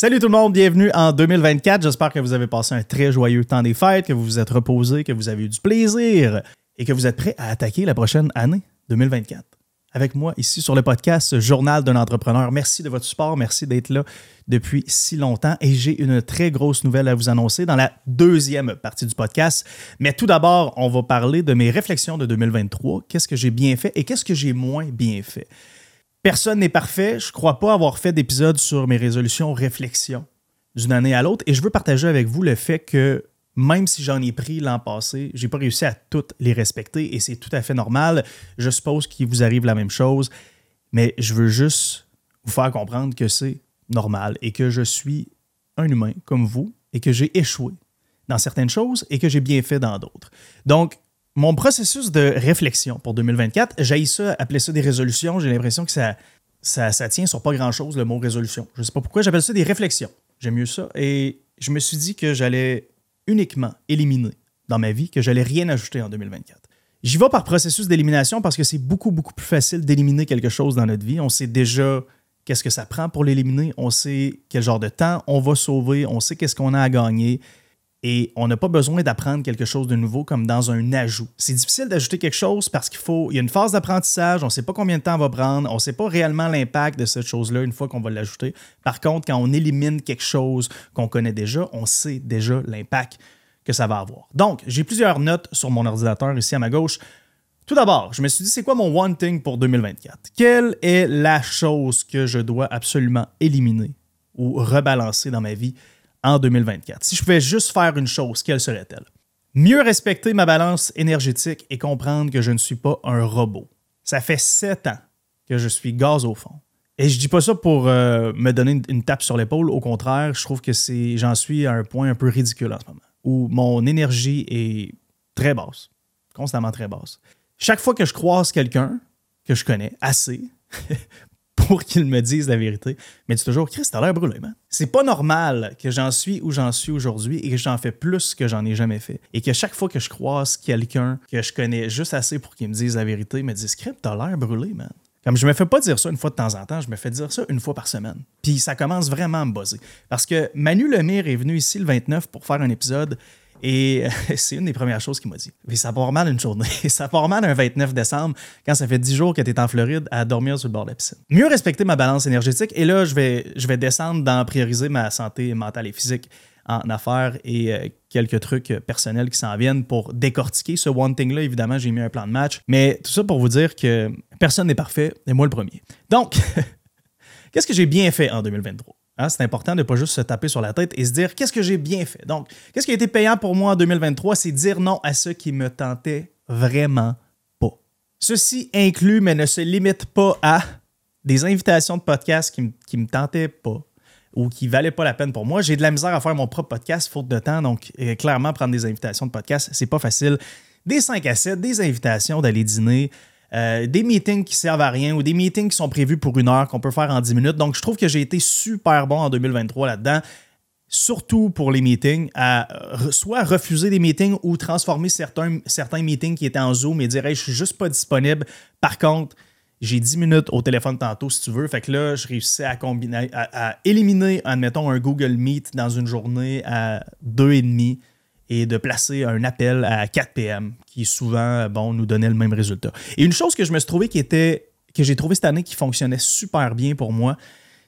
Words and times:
Salut 0.00 0.18
tout 0.18 0.28
le 0.28 0.32
monde, 0.32 0.54
bienvenue 0.54 0.90
en 0.94 1.12
2024. 1.12 1.82
J'espère 1.82 2.10
que 2.10 2.20
vous 2.20 2.32
avez 2.32 2.46
passé 2.46 2.74
un 2.74 2.82
très 2.82 3.12
joyeux 3.12 3.44
temps 3.44 3.62
des 3.62 3.74
fêtes, 3.74 4.06
que 4.06 4.14
vous 4.14 4.24
vous 4.24 4.38
êtes 4.38 4.48
reposé, 4.48 5.04
que 5.04 5.12
vous 5.12 5.28
avez 5.28 5.44
eu 5.44 5.48
du 5.50 5.60
plaisir 5.60 6.40
et 6.78 6.86
que 6.86 6.94
vous 6.94 7.06
êtes 7.06 7.16
prêts 7.16 7.34
à 7.36 7.50
attaquer 7.50 7.84
la 7.84 7.92
prochaine 7.92 8.32
année 8.34 8.62
2024. 8.88 9.44
Avec 9.92 10.14
moi 10.14 10.32
ici 10.38 10.62
sur 10.62 10.74
le 10.74 10.80
podcast 10.80 11.38
Journal 11.38 11.84
d'un 11.84 11.96
entrepreneur. 11.96 12.50
Merci 12.50 12.82
de 12.82 12.88
votre 12.88 13.04
support, 13.04 13.36
merci 13.36 13.66
d'être 13.66 13.90
là 13.90 14.04
depuis 14.48 14.84
si 14.86 15.18
longtemps 15.18 15.58
et 15.60 15.74
j'ai 15.74 16.00
une 16.00 16.22
très 16.22 16.50
grosse 16.50 16.82
nouvelle 16.82 17.06
à 17.06 17.14
vous 17.14 17.28
annoncer 17.28 17.66
dans 17.66 17.76
la 17.76 17.92
deuxième 18.06 18.76
partie 18.76 19.04
du 19.04 19.14
podcast. 19.14 19.66
Mais 19.98 20.14
tout 20.14 20.24
d'abord, 20.24 20.72
on 20.78 20.88
va 20.88 21.02
parler 21.02 21.42
de 21.42 21.52
mes 21.52 21.70
réflexions 21.70 22.16
de 22.16 22.24
2023, 22.24 23.02
qu'est-ce 23.06 23.28
que 23.28 23.36
j'ai 23.36 23.50
bien 23.50 23.76
fait 23.76 23.92
et 23.94 24.04
qu'est-ce 24.04 24.24
que 24.24 24.32
j'ai 24.32 24.54
moins 24.54 24.86
bien 24.86 25.20
fait? 25.22 25.46
Personne 26.22 26.58
n'est 26.58 26.68
parfait. 26.68 27.18
Je 27.18 27.28
ne 27.28 27.32
crois 27.32 27.58
pas 27.58 27.72
avoir 27.72 27.98
fait 27.98 28.12
d'épisode 28.12 28.58
sur 28.58 28.86
mes 28.86 28.98
résolutions 28.98 29.52
réflexions 29.52 30.26
d'une 30.74 30.92
année 30.92 31.14
à 31.14 31.22
l'autre. 31.22 31.44
Et 31.46 31.54
je 31.54 31.62
veux 31.62 31.70
partager 31.70 32.08
avec 32.08 32.26
vous 32.26 32.42
le 32.42 32.54
fait 32.54 32.78
que 32.78 33.24
même 33.56 33.86
si 33.86 34.02
j'en 34.02 34.20
ai 34.20 34.32
pris 34.32 34.60
l'an 34.60 34.78
passé, 34.78 35.30
j'ai 35.34 35.48
pas 35.48 35.58
réussi 35.58 35.84
à 35.84 35.94
toutes 35.94 36.34
les 36.38 36.52
respecter 36.52 37.14
et 37.14 37.20
c'est 37.20 37.36
tout 37.36 37.50
à 37.52 37.62
fait 37.62 37.74
normal. 37.74 38.24
Je 38.58 38.70
suppose 38.70 39.06
qu'il 39.06 39.26
vous 39.26 39.42
arrive 39.42 39.64
la 39.64 39.74
même 39.74 39.90
chose, 39.90 40.30
mais 40.92 41.14
je 41.18 41.34
veux 41.34 41.48
juste 41.48 42.06
vous 42.44 42.52
faire 42.52 42.70
comprendre 42.70 43.14
que 43.14 43.28
c'est 43.28 43.60
normal 43.88 44.36
et 44.40 44.52
que 44.52 44.70
je 44.70 44.82
suis 44.82 45.28
un 45.76 45.88
humain 45.88 46.12
comme 46.24 46.46
vous 46.46 46.72
et 46.92 47.00
que 47.00 47.12
j'ai 47.12 47.36
échoué 47.36 47.72
dans 48.28 48.38
certaines 48.38 48.70
choses 48.70 49.06
et 49.10 49.18
que 49.18 49.28
j'ai 49.28 49.40
bien 49.40 49.62
fait 49.62 49.80
dans 49.80 49.98
d'autres. 49.98 50.30
Donc, 50.64 50.98
mon 51.40 51.54
processus 51.54 52.12
de 52.12 52.34
réflexion 52.36 52.98
pour 52.98 53.14
2024, 53.14 53.76
j'ai 53.78 54.04
ça, 54.04 54.36
appeler 54.38 54.58
ça 54.58 54.72
des 54.72 54.82
résolutions. 54.82 55.40
J'ai 55.40 55.50
l'impression 55.50 55.86
que 55.86 55.90
ça, 55.90 57.08
tient 57.08 57.26
sur 57.26 57.42
pas 57.42 57.54
grand-chose, 57.54 57.96
le 57.96 58.04
mot 58.04 58.18
résolution. 58.18 58.68
Je 58.74 58.82
ne 58.82 58.84
sais 58.84 58.92
pas 58.92 59.00
pourquoi, 59.00 59.22
j'appelle 59.22 59.42
ça 59.42 59.54
des 59.54 59.62
réflexions. 59.62 60.10
J'aime 60.38 60.54
mieux 60.54 60.66
ça. 60.66 60.90
Et 60.94 61.40
je 61.58 61.70
me 61.70 61.80
suis 61.80 61.96
dit 61.96 62.14
que 62.14 62.34
j'allais 62.34 62.88
uniquement 63.26 63.72
éliminer 63.88 64.32
dans 64.68 64.78
ma 64.78 64.92
vie, 64.92 65.08
que 65.08 65.22
j'allais 65.22 65.42
rien 65.42 65.68
ajouter 65.70 66.02
en 66.02 66.10
2024. 66.10 66.60
J'y 67.02 67.16
vais 67.16 67.30
par 67.30 67.44
processus 67.44 67.88
d'élimination 67.88 68.42
parce 68.42 68.56
que 68.56 68.62
c'est 68.62 68.78
beaucoup, 68.78 69.10
beaucoup 69.10 69.32
plus 69.32 69.46
facile 69.46 69.80
d'éliminer 69.80 70.26
quelque 70.26 70.50
chose 70.50 70.74
dans 70.74 70.84
notre 70.84 71.06
vie. 71.06 71.20
On 71.20 71.30
sait 71.30 71.46
déjà 71.46 72.04
qu'est-ce 72.44 72.62
que 72.62 72.68
ça 72.68 72.84
prend 72.84 73.08
pour 73.08 73.24
l'éliminer, 73.24 73.72
on 73.78 73.88
sait 73.88 74.40
quel 74.50 74.62
genre 74.62 74.78
de 74.78 74.88
temps 74.88 75.24
on 75.26 75.40
va 75.40 75.54
sauver, 75.54 76.04
on 76.04 76.20
sait 76.20 76.36
qu'est-ce 76.36 76.54
qu'on 76.54 76.74
a 76.74 76.82
à 76.82 76.88
gagner 76.90 77.40
et 78.02 78.32
on 78.34 78.48
n'a 78.48 78.56
pas 78.56 78.68
besoin 78.68 79.02
d'apprendre 79.02 79.42
quelque 79.42 79.66
chose 79.66 79.86
de 79.86 79.94
nouveau 79.94 80.24
comme 80.24 80.46
dans 80.46 80.70
un 80.70 80.92
ajout. 80.92 81.28
C'est 81.36 81.52
difficile 81.52 81.88
d'ajouter 81.88 82.18
quelque 82.18 82.36
chose 82.36 82.68
parce 82.68 82.88
qu'il 82.88 82.98
faut, 82.98 83.30
il 83.30 83.34
y 83.34 83.38
a 83.38 83.42
une 83.42 83.50
phase 83.50 83.72
d'apprentissage, 83.72 84.42
on 84.42 84.46
ne 84.46 84.50
sait 84.50 84.62
pas 84.62 84.72
combien 84.72 84.98
de 84.98 85.02
temps 85.02 85.16
on 85.16 85.18
va 85.18 85.28
prendre, 85.28 85.70
on 85.70 85.74
ne 85.74 85.78
sait 85.78 85.92
pas 85.92 86.08
réellement 86.08 86.48
l'impact 86.48 86.98
de 86.98 87.04
cette 87.04 87.26
chose-là 87.26 87.62
une 87.62 87.72
fois 87.72 87.88
qu'on 87.88 88.00
va 88.00 88.10
l'ajouter. 88.10 88.54
Par 88.84 89.00
contre, 89.00 89.26
quand 89.26 89.36
on 89.36 89.52
élimine 89.52 90.00
quelque 90.00 90.22
chose 90.22 90.70
qu'on 90.94 91.08
connaît 91.08 91.32
déjà, 91.32 91.68
on 91.72 91.84
sait 91.84 92.20
déjà 92.20 92.62
l'impact 92.66 93.18
que 93.64 93.74
ça 93.74 93.86
va 93.86 93.98
avoir. 93.98 94.28
Donc, 94.34 94.62
j'ai 94.66 94.84
plusieurs 94.84 95.18
notes 95.18 95.48
sur 95.52 95.70
mon 95.70 95.84
ordinateur 95.84 96.36
ici 96.36 96.54
à 96.54 96.58
ma 96.58 96.70
gauche. 96.70 96.98
Tout 97.66 97.74
d'abord, 97.74 98.14
je 98.14 98.22
me 98.22 98.28
suis 98.28 98.44
dit, 98.44 98.50
c'est 98.50 98.62
quoi 98.62 98.74
mon 98.74 98.98
one 98.98 99.16
thing 99.16 99.42
pour 99.42 99.58
2024? 99.58 100.30
Quelle 100.34 100.76
est 100.80 101.06
la 101.06 101.42
chose 101.42 102.02
que 102.02 102.26
je 102.26 102.38
dois 102.38 102.66
absolument 102.72 103.26
éliminer 103.40 103.92
ou 104.34 104.54
rebalancer 104.54 105.30
dans 105.30 105.42
ma 105.42 105.52
vie 105.52 105.74
en 106.22 106.38
2024. 106.38 107.04
Si 107.04 107.16
je 107.16 107.22
pouvais 107.22 107.40
juste 107.40 107.72
faire 107.72 107.96
une 107.96 108.06
chose, 108.06 108.42
quelle 108.42 108.60
serait-elle? 108.60 109.04
Mieux 109.54 109.82
respecter 109.82 110.32
ma 110.32 110.46
balance 110.46 110.92
énergétique 110.94 111.66
et 111.70 111.78
comprendre 111.78 112.30
que 112.30 112.40
je 112.40 112.52
ne 112.52 112.58
suis 112.58 112.76
pas 112.76 113.00
un 113.04 113.24
robot. 113.24 113.68
Ça 114.04 114.20
fait 114.20 114.40
sept 114.40 114.86
ans 114.86 114.98
que 115.48 115.58
je 115.58 115.68
suis 115.68 115.92
gaz 115.92 116.24
au 116.24 116.34
fond. 116.34 116.60
Et 116.98 117.08
je 117.08 117.18
dis 117.18 117.28
pas 117.28 117.40
ça 117.40 117.54
pour 117.54 117.88
euh, 117.88 118.32
me 118.34 118.52
donner 118.52 118.82
une, 118.88 119.02
tape 119.02 119.22
sur 119.22 119.36
l'épaule. 119.36 119.70
Au 119.70 119.80
contraire, 119.80 120.34
je 120.34 120.42
trouve 120.42 120.60
que 120.60 120.72
j'en 121.16 121.34
suis 121.34 121.66
à 121.66 121.72
un 121.72 121.82
point 121.82 122.10
un 122.10 122.14
peu 122.14 122.28
ridicule 122.28 122.72
en 122.72 122.78
ce 122.78 122.86
moment, 122.86 123.00
où 123.24 123.48
mon 123.48 123.86
énergie 123.86 124.44
est 124.48 124.94
très 125.34 125.54
basse, 125.54 125.88
constamment 126.34 126.70
très 126.70 126.88
basse. 126.88 127.18
Chaque 127.56 127.80
fois 127.80 127.94
que 127.94 128.04
je 128.04 128.12
croise 128.12 128.52
quelqu'un 128.52 129.00
que 129.44 129.54
je 129.54 129.64
connais 129.64 129.96
assez 130.00 130.42
pour 131.70 131.84
qu'ils 131.84 132.04
me 132.04 132.20
disent 132.20 132.48
la 132.48 132.56
vérité. 132.56 132.96
Mais 133.28 133.36
dis 133.36 133.44
toujours, 133.44 133.70
Chris, 133.70 133.84
t'as 133.92 134.00
l'air 134.00 134.12
brûlé, 134.12 134.40
man. 134.40 134.56
C'est 134.68 134.90
pas 134.90 135.04
normal 135.04 135.76
que 135.80 135.88
j'en 135.92 136.10
suis 136.10 136.40
où 136.42 136.50
j'en 136.50 136.72
suis 136.72 136.90
aujourd'hui 136.90 137.38
et 137.38 137.48
que 137.48 137.56
j'en 137.56 137.78
fais 137.78 137.92
plus 137.92 138.34
que 138.34 138.48
j'en 138.48 138.64
ai 138.64 138.74
jamais 138.74 138.98
fait. 138.98 139.20
Et 139.32 139.40
que 139.40 139.52
chaque 139.52 139.72
fois 139.72 139.88
que 139.88 140.00
je 140.00 140.08
croise 140.08 140.56
quelqu'un 140.56 141.20
que 141.30 141.40
je 141.40 141.52
connais 141.52 141.88
juste 141.88 142.12
assez 142.12 142.40
pour 142.40 142.56
qu'il 142.56 142.70
me 142.70 142.74
dise 142.74 142.96
la 142.96 143.04
vérité, 143.04 143.44
me 143.44 143.52
dise, 143.52 143.76
Chris, 143.76 143.92
t'as 144.02 144.16
l'air 144.16 144.36
brûlé, 144.36 144.74
man. 144.74 144.90
Comme 145.22 145.36
je 145.36 145.46
me 145.46 145.52
fais 145.52 145.64
pas 145.66 145.78
dire 145.78 145.96
ça 145.96 146.10
une 146.10 146.16
fois 146.16 146.30
de 146.30 146.34
temps 146.34 146.56
en 146.56 146.66
temps, 146.66 146.80
je 146.80 146.90
me 146.90 146.96
fais 146.96 147.10
dire 147.10 147.30
ça 147.30 147.44
une 147.48 147.60
fois 147.60 147.74
par 147.74 147.86
semaine. 147.86 148.16
Puis 148.42 148.58
ça 148.58 148.74
commence 148.74 149.08
vraiment 149.08 149.42
à 149.42 149.44
me 149.44 149.52
buzzer. 149.52 149.78
Parce 150.08 150.26
que 150.26 150.50
Manu 150.54 150.90
Lemire 150.90 151.28
est 151.28 151.36
venu 151.36 151.56
ici 151.56 151.78
le 151.78 151.84
29 151.84 152.26
pour 152.26 152.44
faire 152.44 152.60
un 152.62 152.70
épisode 152.70 153.16
et 153.62 154.04
c'est 154.36 154.56
une 154.56 154.64
des 154.64 154.72
premières 154.72 155.00
choses 155.00 155.20
qu'il 155.20 155.30
m'a 155.30 155.36
dit. 155.36 155.50
Mais 155.66 155.76
ça 155.76 155.92
part 155.92 156.12
mal 156.12 156.28
une 156.28 156.40
journée. 156.40 156.68
ça 156.88 157.08
part 157.08 157.28
mal 157.28 157.44
un 157.44 157.54
29 157.54 157.94
décembre, 157.94 158.34
quand 158.66 158.74
ça 158.74 158.86
fait 158.86 158.98
10 158.98 159.14
jours 159.14 159.34
que 159.34 159.42
tu 159.42 159.54
en 159.58 159.68
Floride 159.68 160.08
à 160.10 160.24
dormir 160.24 160.58
sur 160.58 160.68
le 160.68 160.72
bord 160.72 160.84
de 160.84 160.90
la 160.90 160.94
piscine. 160.94 161.18
Mieux 161.28 161.46
respecter 161.46 161.84
ma 161.84 161.96
balance 161.96 162.26
énergétique. 162.26 162.72
Et 162.74 162.84
là, 162.84 163.04
je 163.04 163.14
vais, 163.14 163.46
je 163.56 163.66
vais 163.66 163.76
descendre 163.76 164.22
dans 164.22 164.44
prioriser 164.44 164.88
ma 164.88 165.10
santé 165.10 165.54
mentale 165.54 165.86
et 165.86 165.92
physique 165.92 166.28
en 166.66 166.88
affaires 166.90 167.36
et 167.44 167.72
euh, 167.72 167.88
quelques 168.08 168.40
trucs 168.40 168.72
personnels 168.86 169.30
qui 169.30 169.38
s'en 169.38 169.56
viennent 169.56 169.84
pour 169.84 170.12
décortiquer 170.12 170.76
ce 170.76 170.88
one 170.88 171.14
thing-là. 171.14 171.42
Évidemment, 171.42 171.78
j'ai 171.78 171.90
mis 171.90 172.00
un 172.00 172.10
plan 172.10 172.26
de 172.26 172.32
match. 172.32 172.60
Mais 172.68 173.00
tout 173.02 173.10
ça 173.10 173.24
pour 173.24 173.40
vous 173.40 173.48
dire 173.48 173.74
que 173.74 174.10
personne 174.38 174.66
n'est 174.66 174.74
parfait, 174.74 175.12
et 175.26 175.32
moi 175.32 175.46
le 175.46 175.50
premier. 175.50 175.82
Donc, 176.08 176.36
qu'est-ce 177.52 177.66
que 177.66 177.74
j'ai 177.74 177.86
bien 177.86 178.10
fait 178.10 178.30
en 178.30 178.42
2023? 178.42 178.94
Hein, 179.20 179.28
c'est 179.28 179.42
important 179.42 179.72
de 179.72 179.78
ne 179.78 179.82
pas 179.82 179.96
juste 179.96 180.14
se 180.14 180.22
taper 180.22 180.48
sur 180.48 180.62
la 180.62 180.72
tête 180.72 180.94
et 180.96 181.04
se 181.04 181.12
dire 181.12 181.34
qu'est-ce 181.34 181.52
que 181.52 181.60
j'ai 181.60 181.76
bien 181.76 182.06
fait? 182.06 182.24
Donc, 182.24 182.48
qu'est-ce 182.72 182.86
qui 182.86 182.92
a 182.92 182.94
été 182.94 183.06
payant 183.06 183.36
pour 183.36 183.54
moi 183.54 183.72
en 183.72 183.76
2023, 183.76 184.34
c'est 184.34 184.50
dire 184.50 184.80
non 184.80 184.98
à 185.02 185.12
ce 185.12 185.28
qui 185.28 185.52
me 185.52 185.68
tentait 185.68 186.32
vraiment 186.48 187.16
pas. 187.58 187.78
Ceci 188.18 188.70
inclut, 188.74 189.20
mais 189.20 189.34
ne 189.34 189.44
se 189.44 189.60
limite 189.60 190.06
pas 190.06 190.38
à 190.40 190.62
des 191.22 191.44
invitations 191.44 191.98
de 191.98 192.02
podcast 192.02 192.54
qui 192.54 192.96
ne 192.96 193.02
me 193.02 193.06
tentaient 193.06 193.48
pas 193.48 193.82
ou 194.34 194.48
qui 194.48 194.66
ne 194.66 194.70
valaient 194.70 194.90
pas 194.90 195.04
la 195.04 195.12
peine 195.12 195.34
pour 195.34 195.44
moi. 195.44 195.60
J'ai 195.60 195.76
de 195.76 195.82
la 195.82 195.90
misère 195.90 196.14
à 196.14 196.20
faire 196.20 196.34
mon 196.34 196.46
propre 196.46 196.70
podcast 196.70 197.12
faute 197.12 197.28
de 197.28 197.38
temps, 197.38 197.60
donc 197.60 197.92
euh, 198.00 198.14
clairement, 198.14 198.54
prendre 198.54 198.72
des 198.72 198.86
invitations 198.86 199.26
de 199.26 199.32
podcast, 199.32 199.68
c'est 199.72 199.84
pas 199.84 199.98
facile. 199.98 200.38
Des 200.86 201.02
5 201.02 201.26
à 201.26 201.34
7, 201.34 201.60
des 201.60 201.82
invitations 201.82 202.40
d'aller 202.40 202.64
dîner, 202.64 203.10
euh, 203.52 203.86
des 203.86 204.02
meetings 204.02 204.44
qui 204.44 204.54
servent 204.54 204.80
à 204.80 204.90
rien 204.90 205.14
ou 205.14 205.22
des 205.22 205.34
meetings 205.34 205.70
qui 205.70 205.76
sont 205.76 205.88
prévus 205.88 206.16
pour 206.16 206.38
une 206.38 206.48
heure 206.48 206.68
qu'on 206.68 206.80
peut 206.80 206.90
faire 206.90 207.10
en 207.10 207.20
10 207.20 207.34
minutes. 207.34 207.56
Donc, 207.56 207.74
je 207.74 207.82
trouve 207.82 207.96
que 207.96 208.08
j'ai 208.08 208.20
été 208.20 208.38
super 208.38 209.06
bon 209.06 209.18
en 209.18 209.30
2023 209.30 209.86
là-dedans, 209.88 210.20
surtout 210.88 211.50
pour 211.50 211.72
les 211.72 211.80
meetings, 211.80 212.30
à 212.34 212.68
soit 213.10 213.42
refuser 213.42 213.90
des 213.90 213.98
meetings 213.98 214.36
ou 214.42 214.56
transformer 214.56 215.08
certains, 215.08 215.58
certains 215.66 216.02
meetings 216.02 216.36
qui 216.36 216.46
étaient 216.46 216.58
en 216.58 216.74
Zoom 216.74 217.00
et 217.00 217.08
dire 217.08 217.26
hey, 217.26 217.34
je 217.34 217.42
suis 217.42 217.52
juste 217.52 217.76
pas 217.76 217.88
disponible. 217.88 218.46
Par 218.80 218.98
contre, 218.98 219.36
j'ai 219.80 219.98
10 219.98 220.18
minutes 220.18 220.48
au 220.52 220.62
téléphone 220.62 220.98
tantôt 220.98 221.30
si 221.30 221.40
tu 221.40 221.50
veux. 221.50 221.66
Fait 221.66 221.80
que 221.80 221.90
là, 221.90 222.14
je 222.14 222.28
réussis 222.28 222.62
à, 222.62 222.76
combiner, 222.76 223.28
à, 223.32 223.78
éliminer, 223.84 224.42
admettons, 224.44 224.90
un 224.90 224.98
Google 224.98 225.36
Meet 225.36 225.74
dans 225.74 225.88
une 225.88 226.06
journée 226.06 226.62
à 226.66 227.04
2,5 227.26 227.52
et 227.52 227.98
de 228.50 228.76
placer 228.76 229.24
un 229.24 229.44
appel 229.44 229.84
à 229.84 230.06
4 230.06 230.32
p.m. 230.32 230.74
qui 230.86 231.04
souvent 231.04 231.68
bon, 231.68 231.92
nous 231.92 232.06
donnait 232.06 232.28
le 232.28 232.34
même 232.34 232.52
résultat. 232.52 232.92
Et 233.16 233.24
une 233.24 233.32
chose 233.32 233.54
que 233.54 233.64
je 233.64 233.72
me 233.72 233.78
suis 233.78 233.86
trouvé 233.86 234.08
qui 234.08 234.18
était 234.18 234.66
que 234.94 235.04
j'ai 235.04 235.16
trouvé 235.16 235.36
cette 235.36 235.44
année 235.44 235.62
qui 235.62 235.74
fonctionnait 235.74 236.18
super 236.18 236.74
bien 236.74 236.94
pour 236.94 237.12
moi, 237.12 237.36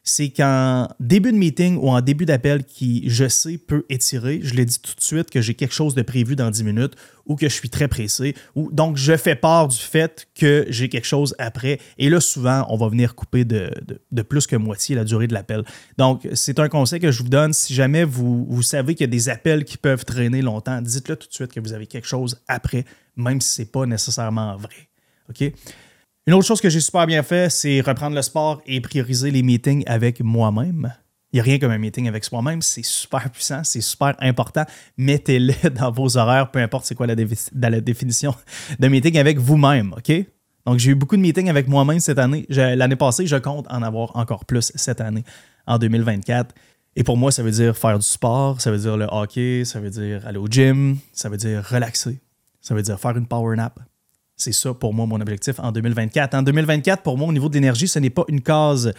c'est 0.05 0.31
qu'en 0.31 0.89
début 0.99 1.31
de 1.31 1.37
meeting 1.37 1.77
ou 1.77 1.89
en 1.89 2.01
début 2.01 2.27
d'appel 2.27 2.65
qui, 2.65 3.09
je 3.09 3.29
sais, 3.29 3.57
peut 3.57 3.85
étirer, 3.89 4.41
je 4.43 4.55
l'ai 4.55 4.65
dit 4.65 4.81
tout 4.81 4.95
de 4.97 5.01
suite 5.01 5.31
que 5.31 5.41
j'ai 5.41 5.55
quelque 5.55 5.75
chose 5.75 5.95
de 5.95 6.03
prévu 6.03 6.35
dans 6.35 6.51
10 6.51 6.65
minutes 6.65 6.95
ou 7.25 7.37
que 7.37 7.49
je 7.49 7.55
suis 7.55 7.71
très 7.71 7.87
pressé. 7.87 8.35
Ou, 8.57 8.69
donc, 8.73 8.97
je 8.97 9.17
fais 9.17 9.37
part 9.37 9.69
du 9.69 9.79
fait 9.79 10.27
que 10.35 10.67
j'ai 10.69 10.89
quelque 10.89 11.07
chose 11.07 11.37
après. 11.39 11.79
Et 11.99 12.11
là, 12.11 12.21
souvent, 12.21 12.67
on 12.69 12.77
va 12.77 12.89
venir 12.89 13.15
couper 13.15 13.45
de, 13.45 13.71
plus 14.29 14.49
que 14.49 14.57
moitié 14.57 14.97
la 14.97 15.05
durée 15.05 15.29
de 15.29 15.35
l'appel. 15.35 15.63
Donc, 15.99 16.29
c'est 16.35 16.59
un 16.59 16.69
conseil 16.69 16.99
que 16.99 17.13
je 17.13 17.23
vous 17.23 17.29
donne. 17.29 17.53
Si 17.53 17.73
jamais 17.73 18.03
vous, 18.03 18.63
savez 18.63 18.97
qu'il 18.97 19.05
y 19.05 19.09
a 19.09 19.13
des 19.13 19.29
appels 19.29 19.65
qui 19.65 19.77
peuvent 19.77 20.05
traîner 20.05 20.43
longtemps, 20.43 20.83
dites-le 20.83 21.15
tout 21.15 21.29
de 21.29 21.35
suite 21.35 21.53
que 21.53 21.61
vous 21.61 21.73
avez 21.73 21.87
quelque 21.87 22.09
chose 22.09 22.43
après, 22.49 22.85
même 23.17 23.41
si 23.41 23.51
ce 23.51 23.63
n'est 23.63 23.67
pas 23.67 23.87
nécessairement 23.87 24.57
vrai. 24.57 24.89
OK? 25.31 25.53
Une 26.25 26.35
autre 26.35 26.47
chose 26.47 26.61
que 26.61 26.71
j'ai 26.71 26.79
super 26.79 27.05
bien 27.05 27.25
fait, 27.25 27.51
c'est 27.51 27.81
reprendre 27.81 28.15
le 28.15 28.23
sport 28.23 28.63
et 28.65 28.81
prioriser 28.81 29.33
les 29.33 29.43
meetings 29.43 29.83
avec 29.87 30.21
moi-même. 30.21 30.95
Il 31.33 31.37
n'y 31.37 31.41
a 31.41 31.43
rien 31.43 31.59
comme 31.59 31.73
un 31.73 31.79
meeting 31.79 32.07
avec 32.07 32.23
soi-même, 32.23 32.63
c'est 32.63 32.85
super 32.85 33.29
puissant, 33.29 33.65
c'est 33.65 33.81
super 33.81 34.15
important. 34.21 34.65
Mettez-le 34.97 35.71
dans 35.75 35.91
vos 35.91 36.17
horaires, 36.17 36.53
peu 36.53 36.61
importe 36.61 36.85
c'est 36.85 36.95
quoi 36.95 37.09
la, 37.09 37.17
définition 37.81 38.37
de 38.79 38.87
meeting 38.87 39.19
avec 39.19 39.39
vous-même, 39.39 39.95
OK? 39.97 40.13
Donc, 40.65 40.79
j'ai 40.79 40.93
eu 40.93 40.95
beaucoup 40.95 41.17
de 41.17 41.23
meetings 41.23 41.51
avec 41.51 41.67
moi-même 41.67 41.99
cette 41.99 42.21
année. 42.21 42.47
L'année 42.49 42.95
passée, 42.95 43.27
je 43.27 43.35
compte 43.35 43.67
en 43.69 43.83
avoir 43.83 44.15
encore 44.15 44.45
plus 44.45 44.71
cette 44.77 45.01
année, 45.01 45.25
en 45.67 45.77
2024. 45.77 46.55
Et 46.95 47.03
pour 47.03 47.17
moi, 47.17 47.33
ça 47.33 47.43
veut 47.43 47.51
dire 47.51 47.77
faire 47.77 47.99
du 47.99 48.07
sport, 48.07 48.61
ça 48.61 48.71
veut 48.71 48.79
dire 48.79 48.97
le 48.97 49.09
hockey, 49.11 49.65
ça 49.65 49.81
veut 49.81 49.91
dire 49.91 50.25
aller 50.25 50.39
au 50.39 50.47
gym, 50.47 50.99
ça 51.13 51.29
veut 51.29 51.37
dire 51.37 51.65
relaxer, 51.69 52.21
ça 52.61 52.77
veut 52.77 52.83
dire 52.83 53.01
faire 53.01 53.17
une 53.17 53.27
power 53.27 53.57
nap, 53.57 53.81
c'est 54.43 54.53
ça 54.53 54.75
pour 54.75 54.93
moi 54.93 55.07
mon 55.07 55.21
objectif 55.21 55.59
en 55.59 55.73
2024. 55.73 56.35
En 56.35 56.43
2024, 56.43 57.03
pour 57.03 57.17
moi, 57.17 57.29
au 57.29 57.33
niveau 57.33 57.49
de 57.49 57.55
l'énergie, 57.55 57.89
ce 57.89 57.99
n'est 57.99 58.11
pas 58.11 58.25
une 58.29 58.41
case 58.41 58.93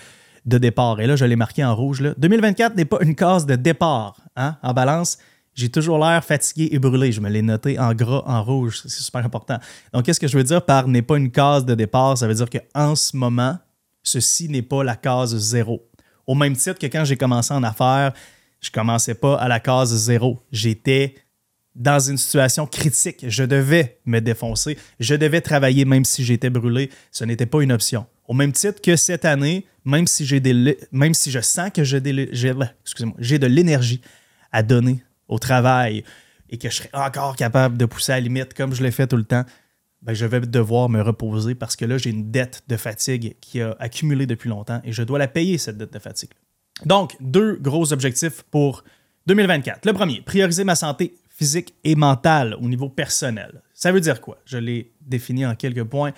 de 0.46 0.58
départ. 0.58 1.00
Et 1.00 1.08
là, 1.08 1.16
je 1.16 1.26
l'ai 1.26 1.36
marqué 1.36 1.64
en 1.64 1.76
rouge. 1.76 2.02
Là. 2.02 2.14
2024 2.18 2.76
n'est 2.76 2.86
pas 2.86 3.00
une 3.02 3.16
case 3.16 3.46
de 3.46 3.56
départ. 3.56 4.18
Hein? 4.36 4.58
En 4.62 4.74
balance, 4.74 5.18
j'ai 5.54 5.70
toujours 5.70 6.00
l'air 6.00 6.24
fatigué 6.24 6.70
et 6.72 6.80
brûlé. 6.80 7.12
Je 7.12 7.22
me 7.22 7.30
l'ai 7.30 7.42
noté 7.42 7.78
en 7.78 7.94
gras, 7.94 8.24
en 8.26 8.44
rouge. 8.44 8.82
C'est 8.84 9.02
super 9.02 9.24
important. 9.24 9.60
Donc, 9.94 10.06
qu'est-ce 10.06 10.20
que 10.20 10.28
je 10.28 10.38
veux 10.38 10.44
dire 10.44 10.66
par 10.66 10.88
n'est 10.88 11.02
pas 11.02 11.18
une 11.18 11.32
case 11.32 11.66
de 11.66 11.76
départ? 11.76 12.18
Ça 12.18 12.28
veut 12.28 12.34
dire 12.34 12.50
qu'en 12.50 12.96
ce 12.96 13.16
moment, 13.16 13.58
ceci 14.02 14.50
n'est 14.50 14.62
pas 14.62 14.84
la 14.84 14.96
case 14.96 15.36
zéro. 15.38 15.88
Au 16.26 16.36
même 16.36 16.56
titre 16.56 16.80
que 16.80 16.88
quand 16.88 17.04
j'ai 17.06 17.18
commencé 17.18 17.54
en 17.54 17.64
affaires, 17.64 18.14
je 18.62 18.72
commençais 18.72 19.14
pas 19.14 19.36
à 19.36 19.48
la 19.48 19.60
case 19.60 19.94
zéro. 19.94 20.40
J'étais 20.52 21.16
dans 21.76 22.00
une 22.00 22.18
situation 22.18 22.68
critique. 22.68 23.26
Je 23.28 23.44
devais 23.44 24.00
me 24.06 24.20
défoncer. 24.20 24.78
Je 25.00 25.16
devais 25.16 25.42
travailler 25.42 25.86
même 25.86 26.06
si 26.06 26.24
j'étais 26.24 26.50
brûlé. 26.50 26.90
Ce 27.12 27.24
n'était 27.24 27.46
pas 27.46 27.62
une 27.62 27.72
option. 27.72 28.06
Au 28.28 28.34
même 28.34 28.52
titre 28.52 28.82
que 28.82 28.96
cette 28.96 29.26
année, 29.26 29.66
même 29.86 30.08
si, 30.08 30.26
j'ai 30.26 30.40
des, 30.40 30.78
même 30.92 31.14
si 31.14 31.32
je 31.32 31.40
sens 31.40 31.70
que 31.74 31.84
j'ai, 31.84 32.02
j'ai 32.32 33.40
de 33.40 33.48
l'énergie 33.48 34.02
à 34.52 34.64
donner 34.64 35.04
au 35.28 35.40
travail 35.40 36.04
et 36.50 36.58
que 36.58 36.70
je 36.70 36.76
serai 36.76 36.90
encore 36.94 37.36
capable 37.36 37.78
de 37.78 37.86
pousser 37.86 38.12
à 38.12 38.16
la 38.16 38.22
limite 38.22 38.54
comme 38.54 38.74
je 38.74 38.84
l'ai 38.84 38.92
fait 38.92 39.08
tout 39.08 39.18
le 39.18 39.24
temps, 39.24 39.44
ben 40.04 40.14
je 40.14 40.26
vais 40.26 40.42
devoir 40.42 40.90
me 40.90 41.02
reposer 41.02 41.56
parce 41.56 41.76
que 41.76 41.86
là, 41.86 41.98
j'ai 41.98 42.12
une 42.12 42.30
dette 42.30 42.64
de 42.68 42.78
fatigue 42.78 43.36
qui 43.42 43.62
a 43.62 43.76
accumulé 43.80 44.26
depuis 44.26 44.50
longtemps 44.50 44.82
et 44.84 44.92
je 44.92 45.02
dois 45.02 45.18
la 45.18 45.28
payer, 45.28 45.58
cette 45.58 45.78
dette 45.78 45.94
de 45.94 46.00
fatigue. 46.00 46.32
Donc, 46.86 47.16
deux 47.20 47.56
gros 47.56 47.94
objectifs 47.94 48.44
pour 48.52 48.84
2024. 49.28 49.86
Le 49.86 49.94
premier, 49.94 50.22
prioriser 50.22 50.64
ma 50.64 50.76
santé 50.76 51.16
physique 51.44 51.76
et 51.84 51.96
mentale 51.96 52.56
au 52.62 52.70
niveau 52.70 52.88
personnel. 52.88 53.62
Ça 53.74 53.92
veut 53.92 54.00
dire 54.00 54.22
quoi? 54.22 54.38
Je 54.46 54.58
l'ai 54.58 54.94
défini 55.02 55.46
en 55.46 55.56
quelques 55.56 55.84
points. 55.84 56.14